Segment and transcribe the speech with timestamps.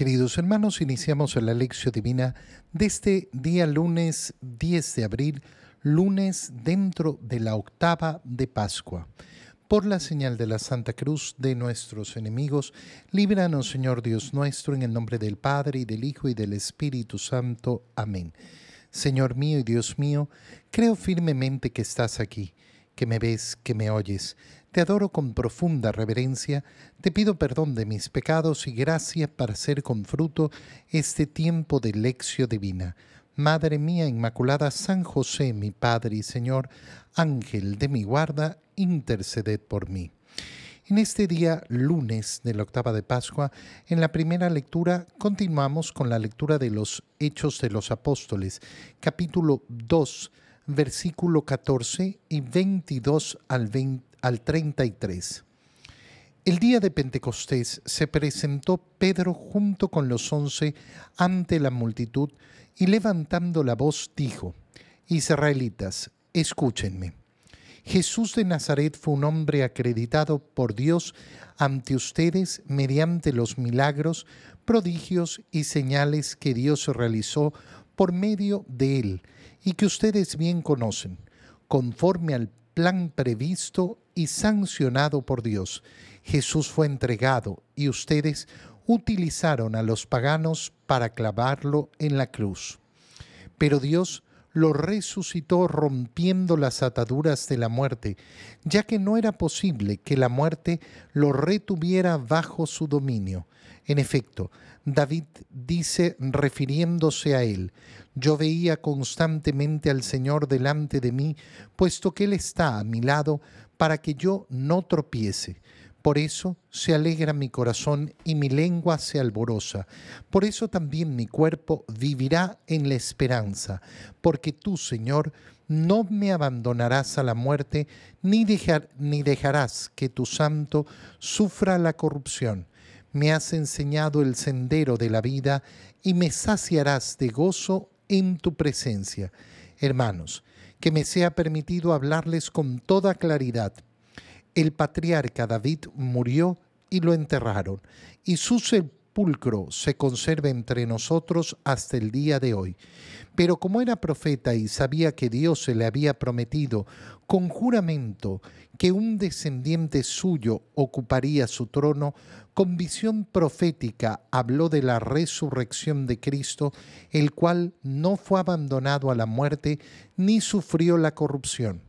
[0.00, 2.34] Queridos hermanos, iniciamos la lección divina
[2.72, 5.42] de este día lunes 10 de abril,
[5.82, 9.08] lunes dentro de la octava de Pascua.
[9.68, 12.72] Por la señal de la Santa Cruz de nuestros enemigos,
[13.10, 17.18] líbranos Señor Dios nuestro, en el nombre del Padre y del Hijo y del Espíritu
[17.18, 17.84] Santo.
[17.94, 18.32] Amén.
[18.90, 20.30] Señor mío y Dios mío,
[20.70, 22.54] creo firmemente que estás aquí,
[22.94, 24.38] que me ves, que me oyes.
[24.72, 26.62] Te adoro con profunda reverencia,
[27.00, 30.52] te pido perdón de mis pecados y gracias para hacer con fruto
[30.90, 32.94] este tiempo de lección divina.
[33.34, 36.68] Madre mía Inmaculada, San José, mi Padre y Señor,
[37.16, 40.12] Ángel de mi guarda, interceded por mí.
[40.86, 43.50] En este día lunes de la octava de Pascua,
[43.88, 48.60] en la primera lectura continuamos con la lectura de los Hechos de los Apóstoles,
[49.00, 50.30] capítulo 2,
[50.66, 55.44] versículo 14 y 22 al 20 al 33.
[56.44, 60.74] El día de Pentecostés se presentó Pedro junto con los once
[61.16, 62.30] ante la multitud
[62.76, 64.54] y levantando la voz dijo,
[65.06, 67.12] Israelitas, escúchenme.
[67.84, 71.14] Jesús de Nazaret fue un hombre acreditado por Dios
[71.56, 74.26] ante ustedes mediante los milagros,
[74.64, 77.52] prodigios y señales que Dios realizó
[77.96, 79.22] por medio de él
[79.62, 81.18] y que ustedes bien conocen,
[81.68, 85.82] conforme al plan previsto y sancionado por Dios.
[86.22, 88.48] Jesús fue entregado y ustedes
[88.86, 92.78] utilizaron a los paganos para clavarlo en la cruz.
[93.58, 98.16] Pero Dios lo resucitó rompiendo las ataduras de la muerte,
[98.64, 100.80] ya que no era posible que la muerte
[101.12, 103.46] lo retuviera bajo su dominio.
[103.86, 104.50] En efecto,
[104.84, 107.72] David dice refiriéndose a él,
[108.14, 111.36] yo veía constantemente al Señor delante de mí,
[111.76, 113.40] puesto que Él está a mi lado
[113.76, 115.60] para que yo no tropiece.
[116.02, 119.86] Por eso se alegra mi corazón y mi lengua se alborosa.
[120.30, 123.82] Por eso también mi cuerpo vivirá en la esperanza,
[124.22, 125.32] porque tú, Señor,
[125.68, 127.86] no me abandonarás a la muerte,
[128.22, 128.46] ni,
[128.98, 130.86] ni dejarás que tu santo
[131.18, 132.66] sufra la corrupción.
[133.12, 135.62] Me has enseñado el sendero de la vida
[136.02, 139.32] y me saciarás de gozo en tu presencia.
[139.78, 140.44] Hermanos,
[140.80, 143.72] que me sea permitido hablarles con toda claridad.
[144.54, 147.80] El patriarca David murió y lo enterraron,
[148.24, 148.58] y su
[149.10, 152.76] sepulcro se conserva entre nosotros hasta el día de hoy.
[153.34, 156.86] Pero como era profeta y sabía que Dios se le había prometido
[157.26, 158.40] con juramento
[158.78, 162.14] que un descendiente suyo ocuparía su trono,
[162.54, 166.72] con visión profética habló de la resurrección de Cristo,
[167.10, 169.80] el cual no fue abandonado a la muerte
[170.16, 171.82] ni sufrió la corrupción.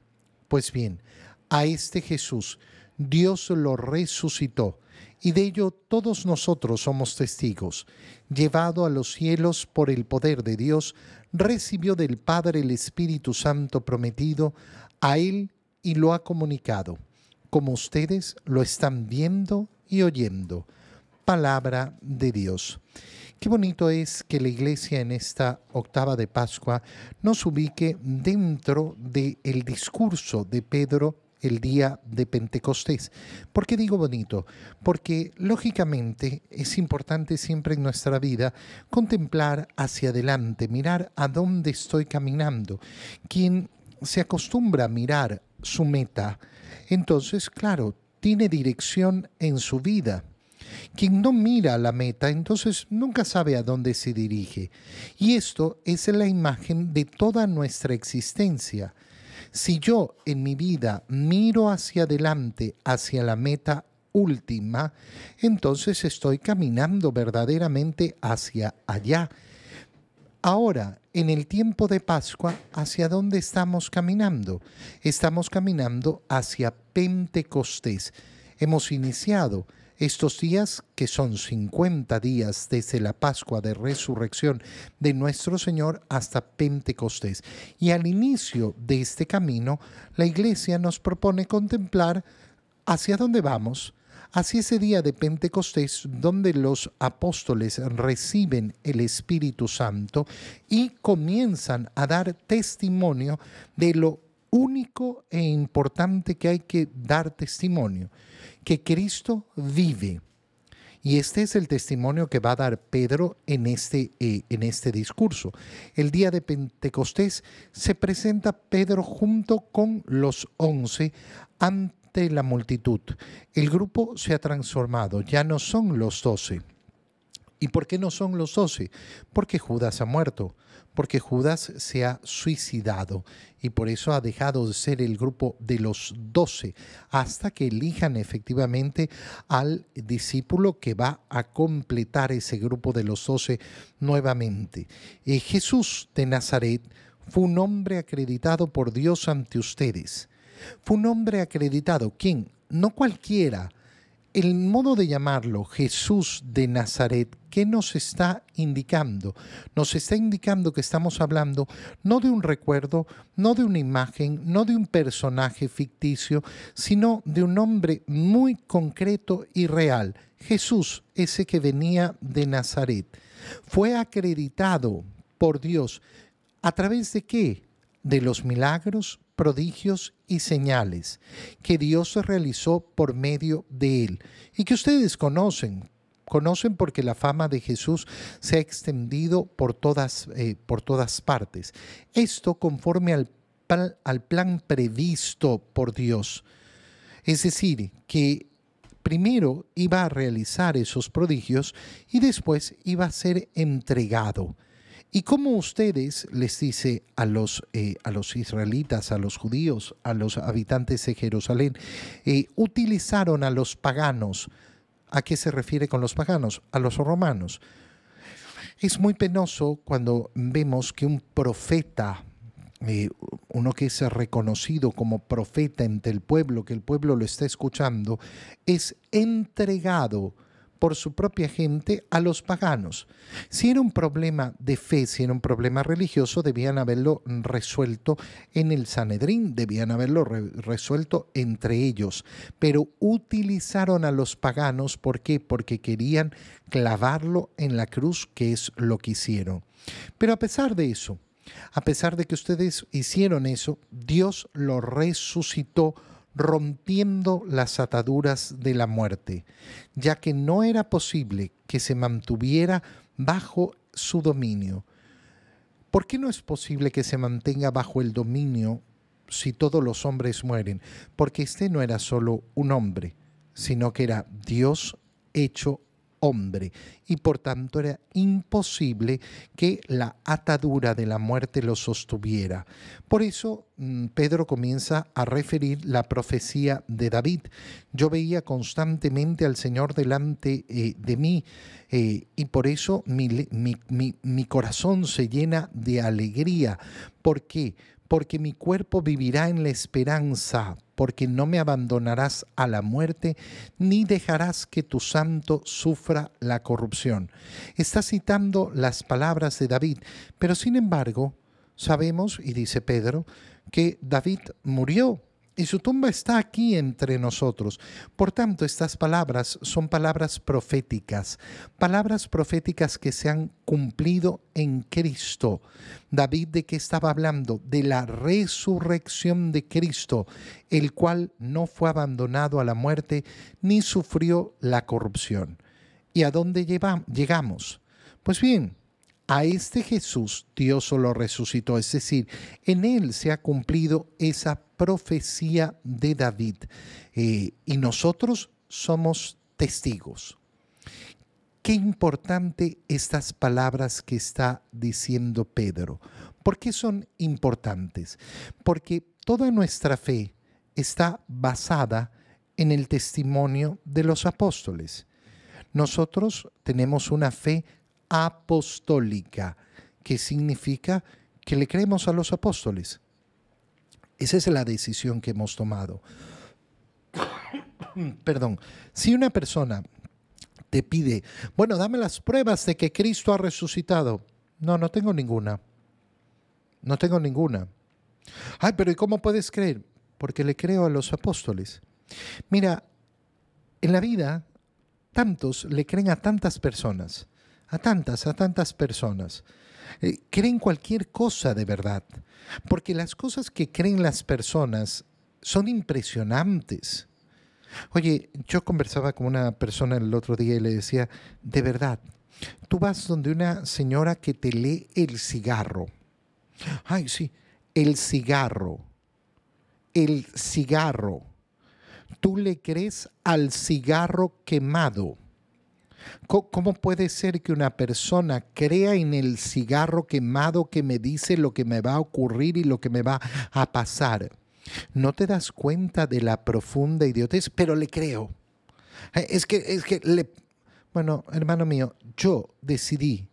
[0.48, 1.02] Pues bien,
[1.50, 2.58] a este Jesús
[2.98, 4.80] Dios lo resucitó,
[5.22, 7.86] y de ello todos nosotros somos testigos.
[8.30, 10.96] Llevado a los cielos por el poder de Dios,
[11.32, 14.54] recibió del Padre el Espíritu Santo prometido
[15.00, 15.52] a él
[15.84, 16.98] y lo ha comunicado,
[17.50, 20.66] como ustedes lo están viendo y oyendo.
[21.24, 22.80] Palabra de Dios.
[23.40, 26.84] Qué bonito es que la iglesia en esta octava de Pascua
[27.22, 33.12] nos ubique dentro del el discurso de Pedro el día de Pentecostés.
[33.52, 34.46] ¿Por qué digo bonito?
[34.84, 38.54] Porque lógicamente es importante siempre en nuestra vida
[38.90, 42.80] contemplar hacia adelante, mirar a dónde estoy caminando.
[43.28, 43.70] Quien
[44.02, 46.40] se acostumbra a mirar su meta,
[46.88, 50.24] entonces, claro, tiene dirección en su vida.
[50.96, 54.72] Quien no mira la meta, entonces nunca sabe a dónde se dirige.
[55.18, 58.94] Y esto es la imagen de toda nuestra existencia.
[59.52, 64.94] Si yo en mi vida miro hacia adelante, hacia la meta última,
[65.40, 69.30] entonces estoy caminando verdaderamente hacia allá.
[70.42, 74.62] Ahora, en el tiempo de Pascua, ¿hacia dónde estamos caminando?
[75.02, 78.14] Estamos caminando hacia Pentecostés.
[78.58, 79.68] Hemos iniciado
[80.02, 84.64] estos días, que son 50 días desde la Pascua de Resurrección
[85.00, 87.44] de nuestro Señor hasta Pentecostés.
[87.78, 89.80] Y al inicio de este camino,
[90.16, 92.26] la Iglesia nos propone contemplar
[92.88, 93.94] hacia dónde vamos,
[94.32, 100.26] hacia ese día de Pentecostés donde los apóstoles reciben el Espíritu Santo
[100.68, 103.40] y comienzan a dar testimonio
[103.76, 104.20] de lo
[104.50, 108.10] único e importante que hay que dar testimonio
[108.64, 110.22] que Cristo vive.
[111.04, 114.92] Y este es el testimonio que va a dar Pedro en este, eh, en este
[114.92, 115.52] discurso.
[115.96, 121.12] El día de Pentecostés se presenta Pedro junto con los once
[121.58, 123.02] ante la multitud.
[123.54, 126.62] El grupo se ha transformado, ya no son los doce.
[127.64, 128.90] ¿Y por qué no son los doce?
[129.32, 130.56] Porque Judas ha muerto,
[130.96, 133.24] porque Judas se ha suicidado
[133.62, 136.74] y por eso ha dejado de ser el grupo de los doce
[137.12, 139.12] hasta que elijan efectivamente
[139.48, 143.60] al discípulo que va a completar ese grupo de los doce
[144.00, 144.88] nuevamente.
[145.24, 146.82] Eh, Jesús de Nazaret
[147.28, 150.30] fue un hombre acreditado por Dios ante ustedes.
[150.82, 152.12] Fue un hombre acreditado.
[152.18, 152.50] ¿Quién?
[152.70, 153.70] No cualquiera
[154.34, 159.36] el modo de llamarlo Jesús de Nazaret, ¿qué nos está indicando?
[159.76, 161.68] Nos está indicando que estamos hablando
[162.04, 166.44] no de un recuerdo, no de una imagen, no de un personaje ficticio,
[166.74, 170.16] sino de un hombre muy concreto y real.
[170.38, 173.06] Jesús, ese que venía de Nazaret,
[173.68, 175.04] fue acreditado
[175.38, 176.02] por Dios.
[176.62, 177.64] ¿A través de qué?
[178.04, 181.20] De los milagros, prodigios y señales
[181.62, 184.20] que Dios realizó por medio de él
[184.56, 185.90] y que ustedes conocen.
[186.26, 188.08] Conocen porque la fama de Jesús
[188.40, 191.74] se ha extendido por todas, eh, por todas partes.
[192.14, 193.30] Esto conforme al,
[194.04, 196.46] al plan previsto por Dios.
[197.26, 198.48] Es decir, que
[199.04, 201.76] primero iba a realizar esos prodigios
[202.10, 204.56] y después iba a ser entregado.
[205.14, 210.14] ¿Y cómo ustedes les dice a los, eh, a los israelitas, a los judíos, a
[210.14, 211.74] los habitantes de Jerusalén,
[212.24, 214.50] eh, utilizaron a los paganos?
[215.10, 216.62] ¿A qué se refiere con los paganos?
[216.72, 217.60] A los romanos.
[218.80, 222.24] Es muy penoso cuando vemos que un profeta,
[222.80, 223.10] eh,
[223.50, 228.18] uno que es reconocido como profeta entre el pueblo, que el pueblo lo está escuchando,
[228.66, 230.36] es entregado
[230.82, 233.08] por su propia gente a los paganos.
[233.50, 238.18] Si era un problema de fe, si era un problema religioso, debían haberlo resuelto
[238.56, 242.26] en el Sanedrín, debían haberlo resuelto entre ellos,
[242.58, 245.40] pero utilizaron a los paganos, ¿por qué?
[245.40, 246.34] Porque querían
[246.72, 249.64] clavarlo en la cruz, que es lo que hicieron.
[250.18, 251.20] Pero a pesar de eso,
[251.74, 255.94] a pesar de que ustedes hicieron eso, Dios lo resucitó
[256.34, 259.46] rompiendo las ataduras de la muerte,
[259.96, 262.84] ya que no era posible que se mantuviera
[263.18, 264.86] bajo su dominio.
[265.90, 268.82] ¿Por qué no es posible que se mantenga bajo el dominio
[269.28, 270.82] si todos los hombres mueren?
[271.16, 273.16] Porque este no era solo un hombre,
[273.54, 274.98] sino que era Dios
[275.34, 275.82] hecho
[276.22, 276.72] hombre
[277.08, 279.20] y por tanto era imposible
[279.56, 282.66] que la atadura de la muerte lo sostuviera.
[283.08, 287.42] Por eso mm, Pedro comienza a referir la profecía de David.
[287.92, 291.44] Yo veía constantemente al Señor delante eh, de mí
[291.90, 293.48] eh, y por eso mi,
[294.22, 296.80] mi corazón se llena de alegría.
[297.22, 297.76] ¿Por qué?
[298.12, 303.38] Porque mi cuerpo vivirá en la esperanza, porque no me abandonarás a la muerte,
[303.78, 307.32] ni dejarás que tu santo sufra la corrupción.
[307.78, 310.00] Está citando las palabras de David,
[310.38, 311.36] pero sin embargo,
[311.78, 313.26] sabemos, y dice Pedro,
[313.72, 315.22] que David murió
[315.56, 317.80] y su tumba está aquí entre nosotros.
[318.16, 321.40] Por tanto, estas palabras son palabras proféticas,
[321.78, 325.62] palabras proféticas que se han cumplido en Cristo.
[326.10, 327.62] David de qué estaba hablando?
[327.66, 330.26] De la resurrección de Cristo,
[330.70, 333.26] el cual no fue abandonado a la muerte
[333.62, 335.58] ni sufrió la corrupción.
[336.14, 337.82] ¿Y a dónde llegamos?
[338.24, 338.76] Pues bien,
[339.32, 342.28] a este Jesús Dios lo resucitó, es decir,
[342.66, 346.58] en él se ha cumplido esa profecía de David
[347.14, 350.38] eh, y nosotros somos testigos.
[351.62, 356.02] Qué importante estas palabras que está diciendo Pedro.
[356.44, 358.20] ¿Por qué son importantes?
[358.66, 360.34] Porque toda nuestra fe
[360.76, 362.12] está basada
[362.58, 365.08] en el testimonio de los apóstoles.
[365.72, 367.64] Nosotros tenemos una fe
[368.12, 369.56] apostólica,
[370.04, 371.02] que significa
[371.46, 373.00] que le creemos a los apóstoles.
[374.18, 376.02] Esa es la decisión que hemos tomado.
[378.26, 378.60] Perdón,
[378.94, 379.82] si una persona
[380.70, 381.24] te pide,
[381.56, 384.26] bueno, dame las pruebas de que Cristo ha resucitado.
[384.60, 385.62] No, no tengo ninguna.
[386.82, 387.70] No tengo ninguna.
[388.60, 389.86] Ay, pero ¿y cómo puedes creer?
[390.18, 391.82] Porque le creo a los apóstoles.
[392.50, 392.84] Mira,
[393.80, 394.46] en la vida,
[395.14, 397.28] tantos le creen a tantas personas,
[397.72, 399.44] a tantas, a tantas personas.
[400.02, 402.04] Eh, creen cualquier cosa de verdad,
[402.70, 405.06] porque las cosas que creen las personas
[405.42, 407.08] son impresionantes.
[407.92, 411.10] Oye, yo conversaba con una persona el otro día y le decía,
[411.42, 412.00] de verdad,
[412.68, 415.88] tú vas donde una señora que te lee el cigarro.
[416.86, 417.32] Ay, sí,
[417.74, 418.80] el cigarro.
[419.94, 421.24] El cigarro.
[422.20, 425.18] Tú le crees al cigarro quemado.
[426.28, 431.54] ¿Cómo puede ser que una persona crea en el cigarro quemado que me dice lo
[431.54, 433.20] que me va a ocurrir y lo que me va
[433.52, 434.30] a pasar?
[434.94, 438.32] No te das cuenta de la profunda idiotez, pero le creo.
[439.16, 440.00] Eh, es que, es que.
[440.94, 443.28] Bueno, hermano mío, yo decidí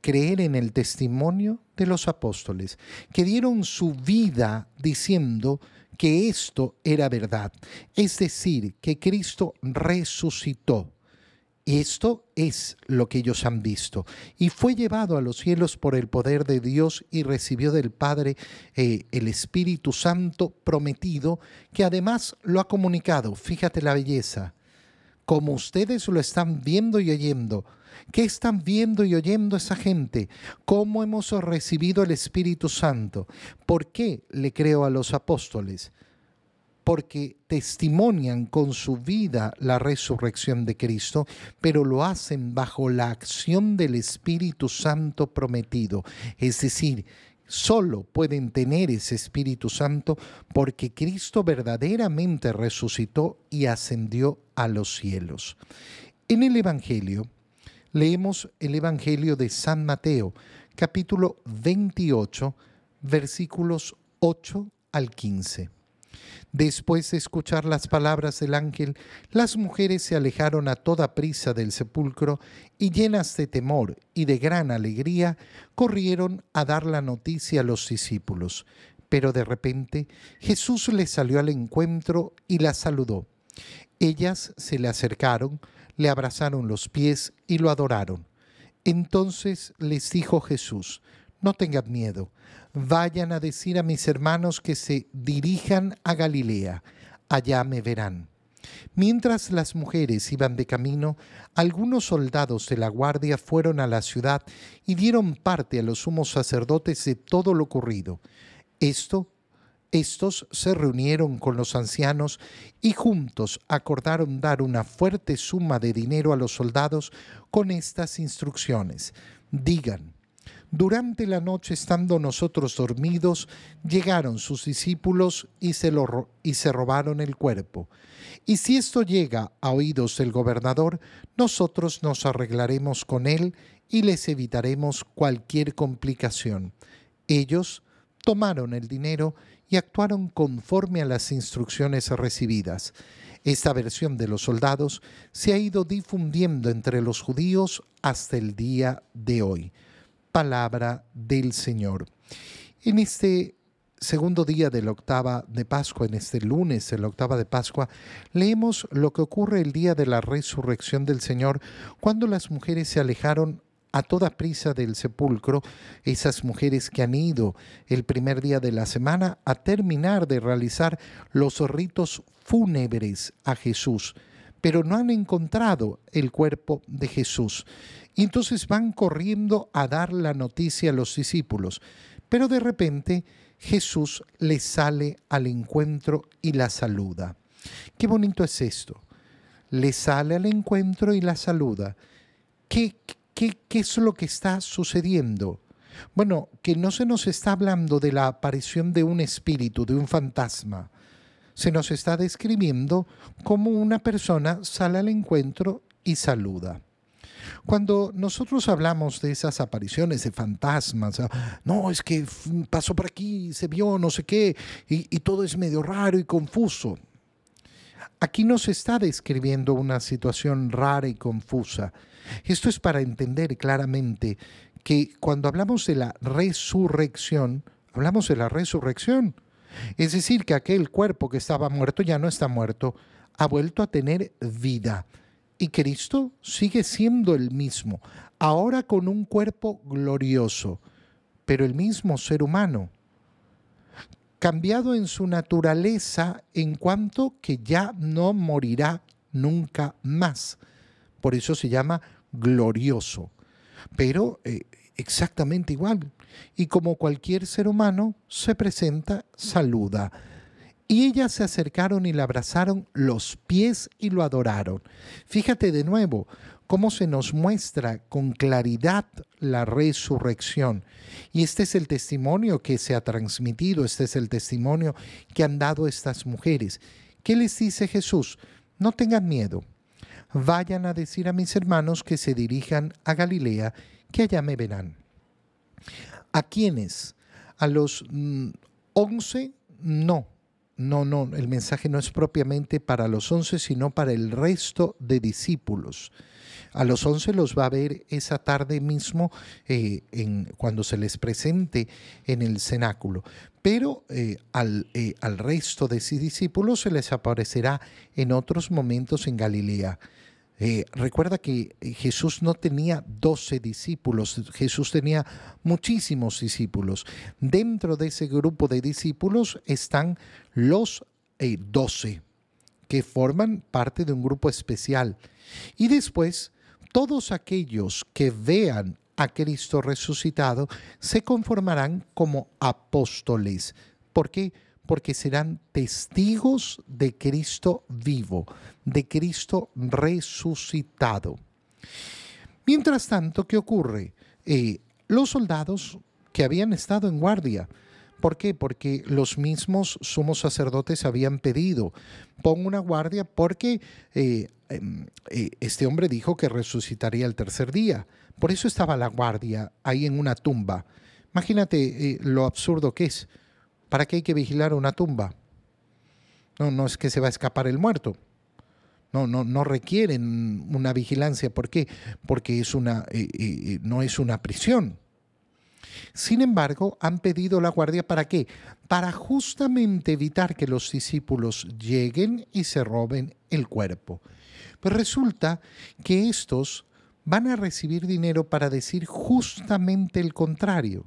[0.00, 2.78] creer en el testimonio de los apóstoles,
[3.12, 5.60] que dieron su vida diciendo
[5.96, 7.52] que esto era verdad,
[7.94, 10.93] es decir, que Cristo resucitó.
[11.66, 14.04] Esto es lo que ellos han visto.
[14.36, 18.36] Y fue llevado a los cielos por el poder de Dios y recibió del Padre
[18.74, 21.40] eh, el Espíritu Santo prometido,
[21.72, 23.34] que además lo ha comunicado.
[23.34, 24.54] Fíjate la belleza.
[25.24, 27.64] Como ustedes lo están viendo y oyendo.
[28.12, 30.28] ¿Qué están viendo y oyendo esa gente?
[30.66, 33.26] ¿Cómo hemos recibido el Espíritu Santo?
[33.64, 35.92] ¿Por qué le creo a los apóstoles?
[36.84, 41.26] Porque testimonian con su vida la resurrección de Cristo,
[41.60, 46.04] pero lo hacen bajo la acción del Espíritu Santo prometido.
[46.36, 47.06] Es decir,
[47.46, 50.18] solo pueden tener ese Espíritu Santo
[50.52, 55.56] porque Cristo verdaderamente resucitó y ascendió a los cielos.
[56.28, 57.26] En el Evangelio,
[57.92, 60.34] leemos el Evangelio de San Mateo,
[60.74, 62.54] capítulo 28,
[63.00, 65.70] versículos 8 al 15.
[66.52, 68.96] Después de escuchar las palabras del ángel,
[69.30, 72.40] las mujeres se alejaron a toda prisa del sepulcro
[72.78, 75.36] y llenas de temor y de gran alegría,
[75.74, 78.66] corrieron a dar la noticia a los discípulos.
[79.08, 80.08] Pero de repente
[80.40, 83.26] Jesús les salió al encuentro y las saludó.
[83.98, 85.60] Ellas se le acercaron,
[85.96, 88.26] le abrazaron los pies y lo adoraron.
[88.84, 91.00] Entonces les dijo Jesús,
[91.40, 92.30] no tengan miedo
[92.74, 96.82] vayan a decir a mis hermanos que se dirijan a Galilea,
[97.28, 98.28] allá me verán.
[98.94, 101.16] Mientras las mujeres iban de camino,
[101.54, 104.42] algunos soldados de la guardia fueron a la ciudad
[104.84, 108.20] y dieron parte a los sumos sacerdotes de todo lo ocurrido.
[108.80, 109.30] Esto,
[109.92, 112.40] estos se reunieron con los ancianos
[112.80, 117.12] y juntos acordaron dar una fuerte suma de dinero a los soldados
[117.50, 119.14] con estas instrucciones.
[119.50, 120.13] Digan,
[120.76, 123.48] durante la noche, estando nosotros dormidos,
[123.88, 127.88] llegaron sus discípulos y se, lo, y se robaron el cuerpo.
[128.44, 130.98] Y si esto llega a oídos del gobernador,
[131.36, 133.54] nosotros nos arreglaremos con él
[133.88, 136.72] y les evitaremos cualquier complicación.
[137.28, 137.84] Ellos
[138.24, 139.36] tomaron el dinero
[139.68, 142.94] y actuaron conforme a las instrucciones recibidas.
[143.44, 149.04] Esta versión de los soldados se ha ido difundiendo entre los judíos hasta el día
[149.14, 149.72] de hoy
[150.34, 152.06] palabra del Señor.
[152.82, 153.54] En este
[154.00, 157.88] segundo día de la octava de Pascua, en este lunes de la octava de Pascua,
[158.32, 161.60] leemos lo que ocurre el día de la resurrección del Señor,
[162.00, 163.62] cuando las mujeres se alejaron
[163.92, 165.62] a toda prisa del sepulcro,
[166.02, 167.54] esas mujeres que han ido
[167.86, 170.98] el primer día de la semana a terminar de realizar
[171.30, 174.16] los ritos fúnebres a Jesús,
[174.64, 177.66] pero no han encontrado el cuerpo de Jesús.
[178.14, 181.82] Y entonces van corriendo a dar la noticia a los discípulos.
[182.30, 183.26] Pero de repente
[183.58, 187.36] Jesús les sale al encuentro y la saluda.
[187.98, 189.02] Qué bonito es esto.
[189.68, 191.94] Le sale al encuentro y la saluda.
[192.66, 192.96] ¿Qué,
[193.34, 195.60] qué, qué es lo que está sucediendo?
[196.14, 200.08] Bueno, que no se nos está hablando de la aparición de un espíritu, de un
[200.08, 200.90] fantasma.
[201.54, 203.06] Se nos está describiendo
[203.42, 206.80] cómo una persona sale al encuentro y saluda.
[207.66, 212.26] Cuando nosotros hablamos de esas apariciones de fantasmas, ah, no, es que
[212.68, 214.56] pasó por aquí, se vio no sé qué,
[214.88, 216.98] y, todo es medio raro y confuso.
[218.20, 221.92] Aquí no se está describiendo una situación rara y confusa.
[222.44, 224.38] Esto es para entender claramente
[224.82, 229.34] que cuando hablamos de la resurrección, hablamos de la resurrección.
[229.96, 232.94] Es decir, que aquel cuerpo que estaba muerto ya no está muerto,
[233.36, 235.06] ha vuelto a tener vida.
[235.58, 238.00] Y Cristo sigue siendo el mismo,
[238.38, 240.80] ahora con un cuerpo glorioso,
[241.44, 242.90] pero el mismo ser humano,
[244.38, 249.02] cambiado en su naturaleza en cuanto que ya no morirá
[249.32, 250.58] nunca más.
[251.20, 252.00] Por eso se llama
[252.32, 253.30] glorioso,
[253.96, 254.62] pero eh,
[254.96, 256.12] exactamente igual.
[256.56, 260.10] Y como cualquier ser humano, se presenta, saluda
[260.86, 264.82] y ellas se acercaron y le abrazaron los pies y lo adoraron.
[265.26, 266.28] Fíjate de nuevo
[266.66, 269.06] cómo se nos muestra con claridad
[269.38, 270.84] la resurrección.
[271.32, 274.94] Y este es el testimonio que se ha transmitido, este es el testimonio
[275.32, 276.80] que han dado estas mujeres.
[277.22, 278.38] ¿Qué les dice Jesús?
[278.78, 279.64] No tengan miedo.
[280.36, 283.72] vayan a decir a mis hermanos que se dirijan a Galilea,
[284.14, 284.94] que allá me verán.
[286.32, 287.16] ¿A quiénes?
[287.56, 288.50] A los mm,
[288.92, 290.28] once, no.
[290.76, 295.18] No, no, el mensaje no es propiamente para los once, sino para el resto de
[295.18, 296.12] discípulos.
[296.72, 299.30] A los once los va a ver esa tarde mismo
[299.66, 300.02] eh,
[300.56, 301.88] cuando se les presente
[302.24, 303.22] en el cenáculo.
[303.62, 307.80] Pero eh, al, eh, al resto de sus discípulos se les aparecerá
[308.14, 309.98] en otros momentos en Galilea.
[310.92, 315.26] Recuerda que Jesús no tenía doce discípulos, Jesús tenía
[315.62, 317.06] muchísimos discípulos.
[317.40, 320.18] Dentro de ese grupo de discípulos están
[320.54, 321.04] los
[321.58, 322.22] doce,
[322.88, 325.16] que forman parte de un grupo especial.
[325.76, 326.52] Y después
[326.92, 330.68] todos aquellos que vean a Cristo resucitado
[330.98, 333.74] se conformarán como apóstoles.
[334.12, 334.52] ¿Por qué?
[334.86, 338.46] Porque serán testigos de Cristo vivo,
[338.84, 341.36] de Cristo resucitado.
[342.66, 344.14] Mientras tanto, ¿qué ocurre?
[344.46, 345.98] Eh, los soldados
[346.32, 347.68] que habían estado en guardia,
[348.20, 348.54] ¿Por qué?
[348.54, 351.92] Porque los mismos sumos sacerdotes habían pedido,
[352.42, 353.82] pon una guardia porque
[354.14, 358.06] eh, em, eh, este hombre dijo que resucitaría el tercer día.
[358.38, 360.86] Por eso estaba la guardia ahí en una tumba.
[361.34, 363.28] Imagínate lo absurdo que es.
[363.94, 365.32] ¿Para qué hay que vigilar una tumba?
[366.58, 368.16] No, no es que se va a escapar el muerto.
[369.12, 371.48] No, no, no requieren una vigilancia.
[371.48, 371.86] ¿Por qué?
[372.26, 373.06] Porque es una,
[373.82, 374.98] no es una prisión.
[376.12, 378.48] Sin embargo, han pedido la guardia para qué?
[378.88, 384.20] Para justamente evitar que los discípulos lleguen y se roben el cuerpo.
[384.80, 385.60] Pues resulta
[386.02, 386.84] que estos
[387.24, 391.06] van a recibir dinero para decir justamente el contrario.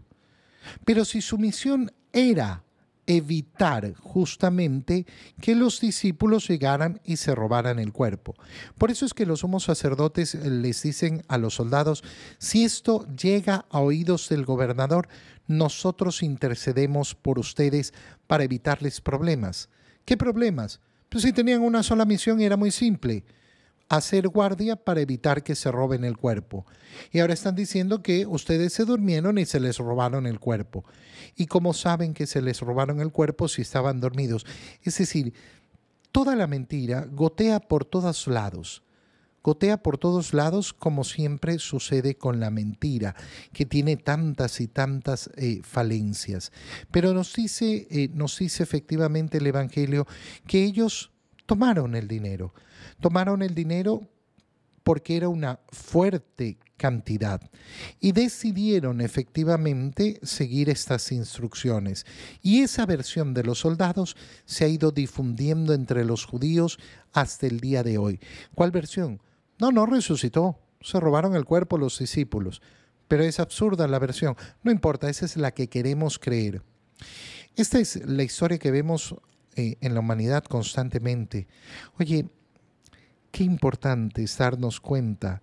[0.86, 2.64] Pero si su misión era
[3.08, 5.06] evitar justamente
[5.42, 8.36] que los discípulos llegaran y se robaran el cuerpo.
[8.78, 12.04] Por eso es que los somos sacerdotes les dicen a los soldados,
[12.38, 15.08] si esto llega a oídos del gobernador,
[15.48, 17.94] nosotros intercedemos por ustedes
[18.28, 19.70] para evitarles problemas.
[20.04, 20.82] ¿Qué problemas?
[21.10, 23.24] Pues si tenían una sola misión era muy simple,
[23.90, 26.66] hacer guardia para evitar que se roben el cuerpo.
[27.12, 30.84] Y ahora están diciendo que ustedes se durmieron y se les robaron el cuerpo.
[31.36, 34.46] ¿Y cómo saben que se les robaron el cuerpo si estaban dormidos?
[34.84, 35.34] Es decir,
[36.12, 38.84] toda la mentira gotea por todos lados.
[39.44, 43.16] Gotea por todos lados como siempre sucede con la mentira,
[43.54, 46.52] que tiene tantas y tantas eh, falencias.
[46.92, 50.06] Pero nos dice, eh, nos dice efectivamente el Evangelio
[50.48, 51.12] que ellos
[51.48, 52.54] tomaron el dinero
[53.00, 54.02] Tomaron el dinero
[54.84, 57.42] porque era una fuerte cantidad
[58.00, 62.06] y decidieron efectivamente seguir estas instrucciones.
[62.42, 66.80] Y esa versión de los soldados se ha ido difundiendo entre los judíos
[67.14, 68.20] hasta el día de hoy.
[68.56, 69.22] ¿Cuál versión?
[69.60, 70.60] No, no resucitó.
[70.82, 72.62] Se robaron el cuerpo los discípulos.
[73.08, 74.36] Pero es absurda la versión.
[74.64, 76.62] No importa, esa es la que queremos creer.
[77.56, 79.16] Esta es la historia que vemos
[79.58, 81.48] eh, en la humanidad constantemente.
[82.00, 82.28] Oye,
[83.32, 85.42] qué importante es darnos cuenta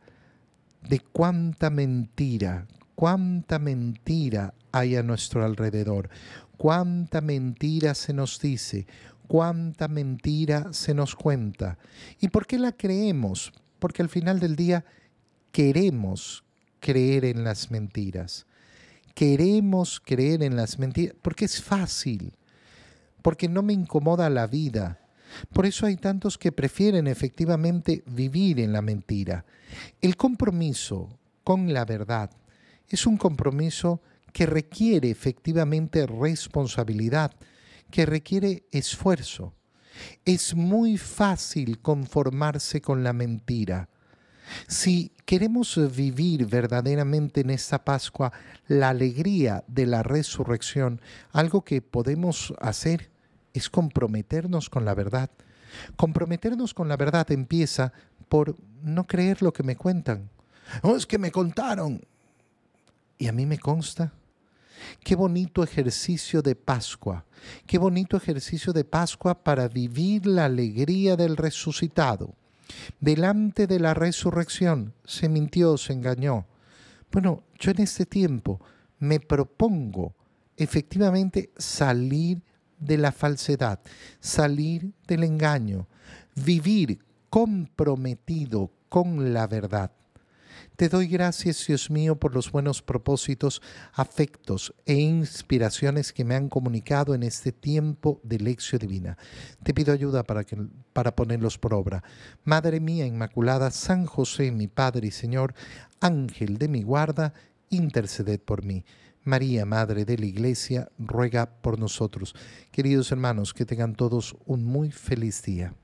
[0.88, 6.10] de cuánta mentira, cuánta mentira hay a nuestro alrededor,
[6.56, 8.86] cuánta mentira se nos dice,
[9.26, 11.76] cuánta mentira se nos cuenta.
[12.20, 13.52] ¿Y por qué la creemos?
[13.80, 14.84] Porque al final del día
[15.50, 16.44] queremos
[16.78, 18.46] creer en las mentiras.
[19.14, 22.32] Queremos creer en las mentiras porque es fácil,
[23.24, 25.00] porque no me incomoda la vida,
[25.50, 29.46] por eso hay tantos que prefieren efectivamente vivir en la mentira.
[30.02, 31.08] El compromiso
[31.42, 32.30] con la verdad
[32.86, 37.32] es un compromiso que requiere efectivamente responsabilidad,
[37.90, 39.54] que requiere esfuerzo.
[40.26, 43.88] Es muy fácil conformarse con la mentira.
[44.68, 48.34] Si queremos vivir verdaderamente en esta Pascua
[48.66, 51.00] la alegría de la resurrección,
[51.32, 53.13] algo que podemos hacer
[53.54, 55.30] es comprometernos con la verdad.
[55.96, 57.92] Comprometernos con la verdad empieza
[58.28, 60.28] por no creer lo que me cuentan.
[60.82, 62.04] Oh, es que me contaron.
[63.16, 64.12] Y a mí me consta.
[65.02, 67.24] Qué bonito ejercicio de Pascua.
[67.66, 72.34] Qué bonito ejercicio de Pascua para vivir la alegría del resucitado.
[73.00, 76.46] Delante de la resurrección se mintió, se engañó.
[77.12, 78.60] Bueno, yo en este tiempo
[78.98, 80.14] me propongo
[80.56, 82.42] efectivamente salir
[82.84, 83.80] de la falsedad,
[84.20, 85.88] salir del engaño,
[86.34, 86.98] vivir
[87.30, 89.90] comprometido con la verdad.
[90.76, 96.48] Te doy gracias, Dios mío, por los buenos propósitos, afectos e inspiraciones que me han
[96.48, 99.16] comunicado en este tiempo de lección divina.
[99.62, 100.56] Te pido ayuda para, que,
[100.92, 102.02] para ponerlos por obra.
[102.42, 105.54] Madre mía Inmaculada, San José, mi Padre y Señor,
[106.00, 107.34] Ángel de mi guarda,
[107.70, 108.84] interceded por mí.
[109.24, 112.34] María, Madre de la Iglesia, ruega por nosotros.
[112.70, 115.74] Queridos hermanos, que tengan todos un muy feliz día.